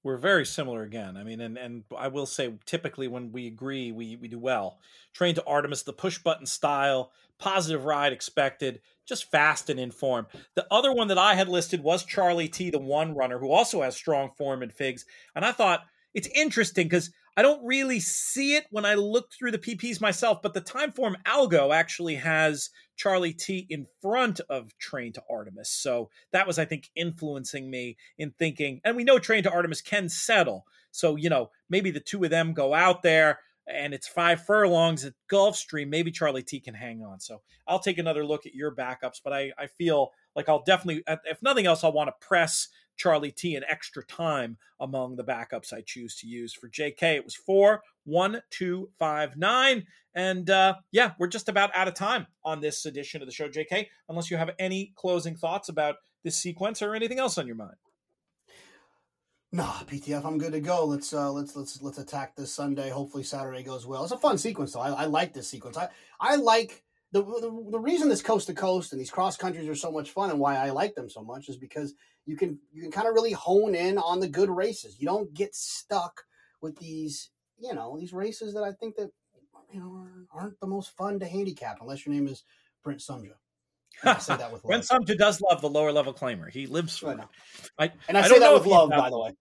we're 0.02 0.16
very 0.16 0.46
similar 0.46 0.84
again. 0.84 1.16
I 1.16 1.24
mean, 1.24 1.40
and 1.40 1.58
and 1.58 1.84
I 1.96 2.08
will 2.08 2.24
say, 2.24 2.54
typically 2.64 3.08
when 3.08 3.32
we 3.32 3.46
agree, 3.46 3.92
we 3.92 4.16
we 4.16 4.28
do 4.28 4.38
well. 4.38 4.78
Train 5.12 5.34
to 5.34 5.44
Artemis, 5.44 5.82
the 5.82 5.92
push 5.92 6.18
button 6.18 6.46
style, 6.46 7.10
positive 7.38 7.84
ride 7.84 8.12
expected, 8.12 8.80
just 9.06 9.30
fast 9.30 9.68
and 9.68 9.78
in 9.80 9.90
form. 9.90 10.26
The 10.54 10.66
other 10.70 10.92
one 10.92 11.08
that 11.08 11.18
I 11.18 11.34
had 11.34 11.48
listed 11.48 11.82
was 11.82 12.04
Charlie 12.04 12.48
T, 12.48 12.70
the 12.70 12.78
one 12.78 13.14
runner, 13.14 13.38
who 13.38 13.50
also 13.50 13.82
has 13.82 13.96
strong 13.96 14.30
form 14.36 14.62
in 14.62 14.70
figs. 14.70 15.04
And 15.34 15.44
I 15.44 15.52
thought 15.52 15.84
it's 16.14 16.28
interesting 16.28 16.86
because 16.86 17.10
I 17.38 17.42
don't 17.42 17.64
really 17.64 18.01
see 18.01 18.57
it 18.57 18.66
when 18.70 18.85
I 18.85 18.94
look 18.94 19.31
through 19.33 19.53
the 19.53 19.61
PPs 19.61 20.01
myself, 20.01 20.42
but 20.42 20.55
the 20.55 20.61
Timeform 20.61 21.14
algo 21.22 21.72
actually 21.72 22.16
has 22.16 22.70
Charlie 22.96 23.33
T 23.33 23.64
in 23.70 23.87
front 24.03 24.40
of 24.51 24.77
Train 24.79 25.12
to 25.12 25.22
Artemis. 25.31 25.70
So 25.70 26.11
that 26.33 26.48
was, 26.48 26.59
I 26.59 26.64
think, 26.64 26.90
influencing 26.96 27.70
me 27.70 27.96
in 28.18 28.33
thinking, 28.40 28.81
and 28.85 28.96
we 28.96 29.05
know 29.05 29.20
Train 29.20 29.44
to 29.44 29.53
Artemis 29.53 29.83
can 29.83 30.09
settle. 30.09 30.66
So, 30.90 31.14
you 31.14 31.31
know, 31.31 31.53
maybe 31.70 31.92
the 31.92 32.01
two 32.01 32.24
of 32.24 32.31
them 32.31 32.55
go 32.55 32.74
out 32.74 33.05
there 33.05 33.38
and 33.68 33.94
it's 33.94 34.09
five 34.09 34.44
furlongs 34.44 35.05
at 35.05 35.12
Gulfstream. 35.31 35.90
Maybe 35.90 36.11
Charlie 36.11 36.42
T 36.42 36.59
can 36.59 36.74
hang 36.74 37.05
on. 37.05 37.20
So 37.20 37.42
I'll 37.68 37.79
take 37.79 37.98
another 37.98 38.27
look 38.27 38.46
at 38.46 38.55
your 38.55 38.74
backups, 38.74 39.20
but 39.22 39.33
I, 39.33 39.53
I 39.57 39.68
feel 39.68 40.11
like 40.35 40.48
I'll 40.48 40.64
definitely, 40.64 41.05
if 41.24 41.40
nothing 41.40 41.66
else, 41.66 41.85
I'll 41.85 41.92
want 41.92 42.09
to 42.09 42.27
press 42.27 42.66
Charlie 42.98 43.32
T 43.32 43.54
an 43.56 43.64
extra 43.68 44.04
time 44.04 44.58
among 44.80 45.16
the 45.16 45.24
backups 45.24 45.72
I 45.72 45.80
choose 45.80 46.16
to 46.16 46.26
use. 46.26 46.52
For 46.52 46.68
JK, 46.68 47.02
it 47.16 47.24
was 47.24 47.34
four, 47.34 47.82
one, 48.04 48.42
two, 48.50 48.90
five, 48.98 49.37
nine. 49.37 49.87
And 50.14 50.50
uh, 50.50 50.74
yeah, 50.92 51.12
we're 51.18 51.28
just 51.28 51.48
about 51.48 51.70
out 51.74 51.88
of 51.88 51.94
time 51.94 52.26
on 52.44 52.61
this 52.61 52.84
edition 52.84 53.22
of 53.22 53.28
the 53.28 53.32
show, 53.32 53.48
JK, 53.48 53.87
unless 54.08 54.30
you 54.30 54.37
have 54.37 54.50
any 54.58 54.92
closing 54.96 55.37
thoughts 55.37 55.68
about 55.68 55.96
this 56.24 56.37
sequence 56.37 56.82
or 56.82 56.94
anything 56.94 57.18
else 57.18 57.38
on 57.38 57.46
your 57.46 57.56
mind. 57.56 57.76
Nah, 59.50 59.72
PTF, 59.84 60.26
I'm 60.26 60.37
good 60.37 60.52
to 60.52 60.61
go. 60.61 60.84
Let's 60.84 61.14
uh 61.14 61.32
let's 61.32 61.56
let's 61.56 61.80
let's 61.80 61.96
attack 61.96 62.37
this 62.37 62.52
Sunday. 62.52 62.90
Hopefully 62.90 63.22
Saturday 63.22 63.62
goes 63.62 63.87
well. 63.87 64.02
It's 64.02 64.12
a 64.12 64.18
fun 64.18 64.37
sequence 64.37 64.74
though. 64.74 64.80
I, 64.80 64.90
I 64.90 65.04
like 65.06 65.32
this 65.32 65.48
sequence. 65.48 65.78
I 65.78 65.88
I 66.20 66.37
like 66.37 66.82
the, 67.12 67.22
the, 67.22 67.66
the 67.70 67.78
reason 67.78 68.08
this 68.08 68.22
coast 68.22 68.48
to 68.48 68.54
coast 68.54 68.92
and 68.92 69.00
these 69.00 69.10
cross 69.10 69.36
countries 69.36 69.68
are 69.68 69.74
so 69.74 69.90
much 69.90 70.10
fun 70.10 70.30
and 70.30 70.38
why 70.38 70.56
I 70.56 70.70
like 70.70 70.94
them 70.94 71.08
so 71.08 71.22
much 71.22 71.48
is 71.48 71.56
because 71.56 71.94
you 72.26 72.36
can 72.36 72.58
you 72.72 72.82
can 72.82 72.90
kind 72.90 73.08
of 73.08 73.14
really 73.14 73.32
hone 73.32 73.74
in 73.74 73.96
on 73.98 74.20
the 74.20 74.28
good 74.28 74.50
races. 74.50 74.96
You 75.00 75.06
don't 75.06 75.32
get 75.32 75.54
stuck 75.54 76.24
with 76.60 76.76
these 76.78 77.30
you 77.58 77.74
know 77.74 77.96
these 77.98 78.12
races 78.12 78.54
that 78.54 78.62
I 78.62 78.72
think 78.72 78.96
that 78.96 79.10
you 79.72 79.80
know 79.80 80.06
aren't 80.32 80.60
the 80.60 80.66
most 80.66 80.96
fun 80.96 81.18
to 81.20 81.26
handicap 81.26 81.78
unless 81.80 82.04
your 82.04 82.14
name 82.14 82.28
is 82.28 82.44
Brent 82.84 83.00
Sumja. 83.00 83.34
I 84.04 84.18
say 84.18 84.36
that 84.36 84.52
with 84.52 84.62
love. 84.64 84.68
Brent 84.68 84.84
Sumja 84.84 85.16
does 85.16 85.40
love 85.40 85.60
the 85.60 85.70
lower 85.70 85.92
level 85.92 86.12
claimer. 86.12 86.50
He 86.50 86.66
lives 86.66 86.98
for 86.98 87.12
it. 87.12 87.18
I, 87.78 87.90
and 88.06 88.16
I, 88.16 88.22
I 88.22 88.28
say 88.28 88.38
that 88.38 88.52
with 88.52 88.66
love, 88.66 88.90
by 88.90 89.10
the 89.10 89.18
way. 89.18 89.32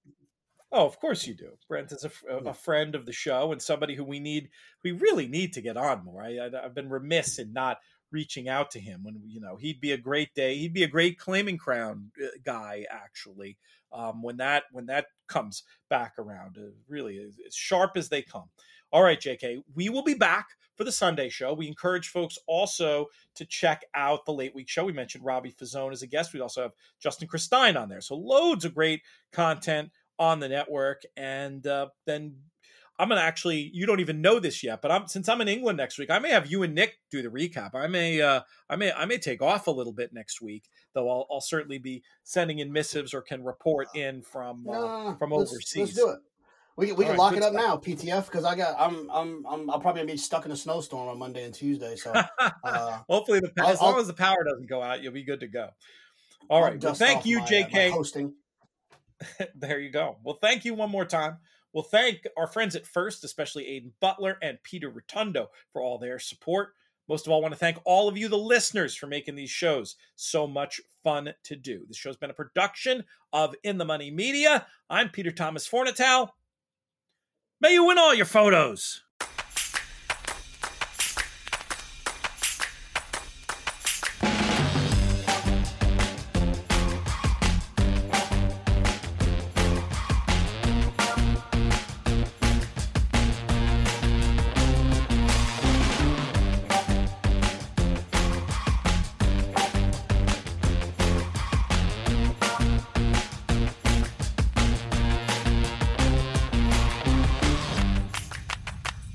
Oh, 0.71 0.85
of 0.85 0.99
course 0.99 1.25
you 1.25 1.33
do. 1.33 1.51
Brent 1.69 1.91
is 1.93 2.05
a, 2.05 2.35
a, 2.35 2.53
friend 2.53 2.93
of 2.93 3.05
the 3.05 3.13
show 3.13 3.53
and 3.53 3.61
somebody 3.61 3.95
who 3.95 4.03
we 4.03 4.19
need, 4.19 4.49
we 4.83 4.91
really 4.91 5.27
need 5.27 5.53
to 5.53 5.61
get 5.61 5.77
on 5.77 6.03
more. 6.03 6.21
I, 6.21 6.49
have 6.61 6.75
been 6.75 6.89
remiss 6.89 7.39
in 7.39 7.53
not 7.53 7.77
reaching 8.11 8.47
out 8.49 8.71
to 8.71 8.79
him 8.79 9.03
when 9.03 9.21
you 9.25 9.39
know 9.39 9.55
he'd 9.55 9.81
be 9.81 9.91
a 9.91 9.97
great 9.97 10.33
day. 10.33 10.57
He'd 10.57 10.73
be 10.73 10.83
a 10.83 10.87
great 10.87 11.17
claiming 11.17 11.57
crown 11.57 12.11
uh, 12.21 12.27
guy 12.43 12.85
actually. 12.89 13.57
Um, 13.91 14.21
when 14.21 14.37
that 14.37 14.63
when 14.71 14.87
that 14.87 15.07
comes 15.27 15.63
back 15.89 16.13
around, 16.17 16.57
uh, 16.57 16.71
really 16.87 17.17
as 17.19 17.55
sharp 17.55 17.91
as 17.95 18.09
they 18.09 18.21
come. 18.21 18.49
All 18.91 19.03
right, 19.03 19.19
JK, 19.19 19.63
we 19.75 19.89
will 19.89 20.03
be 20.03 20.13
back 20.13 20.47
for 20.75 20.85
the 20.85 20.91
Sunday 20.91 21.27
show. 21.27 21.53
We 21.53 21.67
encourage 21.67 22.09
folks 22.09 22.37
also 22.47 23.07
to 23.35 23.45
check 23.45 23.83
out 23.93 24.25
the 24.25 24.33
late 24.33 24.55
week 24.55 24.69
show. 24.69 24.85
We 24.85 24.93
mentioned 24.93 25.25
Robbie 25.25 25.51
Fazone 25.51 25.91
as 25.91 26.03
a 26.03 26.07
guest. 26.07 26.33
We 26.33 26.39
also 26.39 26.61
have 26.61 26.71
Justin 27.01 27.27
Christine 27.27 27.75
on 27.75 27.89
there. 27.89 27.99
So 27.99 28.15
loads 28.15 28.63
of 28.63 28.75
great 28.75 29.01
content 29.33 29.91
on 30.19 30.39
the 30.39 30.49
network. 30.49 31.03
And 31.15 31.65
uh, 31.65 31.87
then 32.05 32.35
I'm 32.99 33.09
gonna 33.09 33.21
actually 33.21 33.69
you 33.73 33.85
don't 33.85 33.99
even 33.99 34.21
know 34.21 34.39
this 34.39 34.63
yet, 34.63 34.81
but 34.81 34.91
I'm 34.91 35.07
since 35.07 35.29
I'm 35.29 35.41
in 35.41 35.47
England 35.47 35.77
next 35.77 35.97
week, 35.99 36.09
I 36.09 36.19
may 36.19 36.31
have 36.31 36.49
you 36.49 36.63
and 36.63 36.73
Nick 36.73 36.97
do 37.11 37.21
the 37.21 37.29
recap. 37.29 37.75
I 37.75 37.87
may 37.87 38.21
uh 38.21 38.41
I 38.69 38.75
may 38.75 38.91
I 38.91 39.05
may 39.05 39.17
take 39.17 39.41
off 39.41 39.67
a 39.67 39.71
little 39.71 39.93
bit 39.93 40.13
next 40.13 40.41
week, 40.41 40.69
though 40.93 41.09
I'll 41.09 41.27
I'll 41.29 41.41
certainly 41.41 41.77
be 41.77 42.03
sending 42.23 42.59
in 42.59 42.71
missives 42.71 43.13
or 43.13 43.21
can 43.21 43.43
report 43.43 43.87
in 43.93 44.23
from 44.23 44.67
uh, 44.67 45.15
from 45.15 45.31
let's, 45.31 45.51
overseas. 45.51 45.77
Let's 45.77 45.93
do 45.93 46.09
it. 46.09 46.19
We, 46.75 46.91
we 46.91 47.05
can 47.05 47.13
right, 47.13 47.19
lock 47.19 47.35
it 47.35 47.41
up 47.41 47.53
stuff. 47.53 47.65
now, 47.65 47.77
PTF, 47.77 48.25
because 48.25 48.45
I 48.45 48.55
got 48.55 48.75
I'm 48.79 49.09
I'm 49.11 49.45
I'm 49.47 49.69
I'll 49.69 49.79
probably 49.79 50.05
be 50.05 50.17
stuck 50.17 50.45
in 50.45 50.51
a 50.51 50.55
snowstorm 50.55 51.07
on 51.07 51.17
Monday 51.17 51.43
and 51.43 51.53
Tuesday. 51.53 51.95
So 51.95 52.13
uh, 52.63 52.99
hopefully, 53.09 53.39
the, 53.39 53.51
as 53.65 53.81
long 53.81 53.95
I'll, 53.95 53.99
as 53.99 54.07
the 54.07 54.13
power 54.13 54.43
doesn't 54.43 54.69
go 54.69 54.81
out, 54.81 55.01
you'll 55.01 55.13
be 55.13 55.23
good 55.23 55.39
to 55.39 55.47
go. 55.47 55.69
All 56.49 56.61
right. 56.61 56.81
Well, 56.81 56.93
thank 56.93 57.25
you, 57.25 57.39
my, 57.39 57.45
JK. 57.45 57.89
Uh, 57.89 57.91
hosting. 57.93 58.33
there 59.55 59.79
you 59.79 59.89
go. 59.89 60.17
Well, 60.23 60.37
thank 60.41 60.65
you 60.65 60.73
one 60.73 60.91
more 60.91 61.05
time. 61.05 61.37
We'll 61.73 61.83
thank 61.83 62.25
our 62.37 62.47
friends 62.47 62.75
at 62.75 62.87
First, 62.87 63.23
especially 63.23 63.67
Aidan 63.67 63.93
Butler 63.99 64.37
and 64.41 64.61
Peter 64.63 64.89
Rotondo, 64.89 65.47
for 65.71 65.81
all 65.81 65.97
their 65.97 66.19
support. 66.19 66.69
Most 67.07 67.25
of 67.25 67.31
all, 67.31 67.39
I 67.39 67.41
want 67.43 67.53
to 67.53 67.59
thank 67.59 67.77
all 67.85 68.09
of 68.09 68.17
you, 68.17 68.27
the 68.27 68.37
listeners, 68.37 68.95
for 68.95 69.07
making 69.07 69.35
these 69.35 69.49
shows 69.49 69.95
so 70.15 70.45
much 70.45 70.81
fun 71.03 71.33
to 71.43 71.55
do. 71.55 71.85
This 71.87 71.97
show's 71.97 72.17
been 72.17 72.29
a 72.29 72.33
production 72.33 73.05
of 73.31 73.55
In 73.63 73.77
the 73.77 73.85
Money 73.85 74.11
Media. 74.11 74.67
I'm 74.89 75.09
Peter 75.09 75.31
Thomas 75.31 75.67
Fornatale. 75.67 76.31
May 77.61 77.73
you 77.73 77.85
win 77.85 77.97
all 77.97 78.13
your 78.13 78.25
photos. 78.25 79.03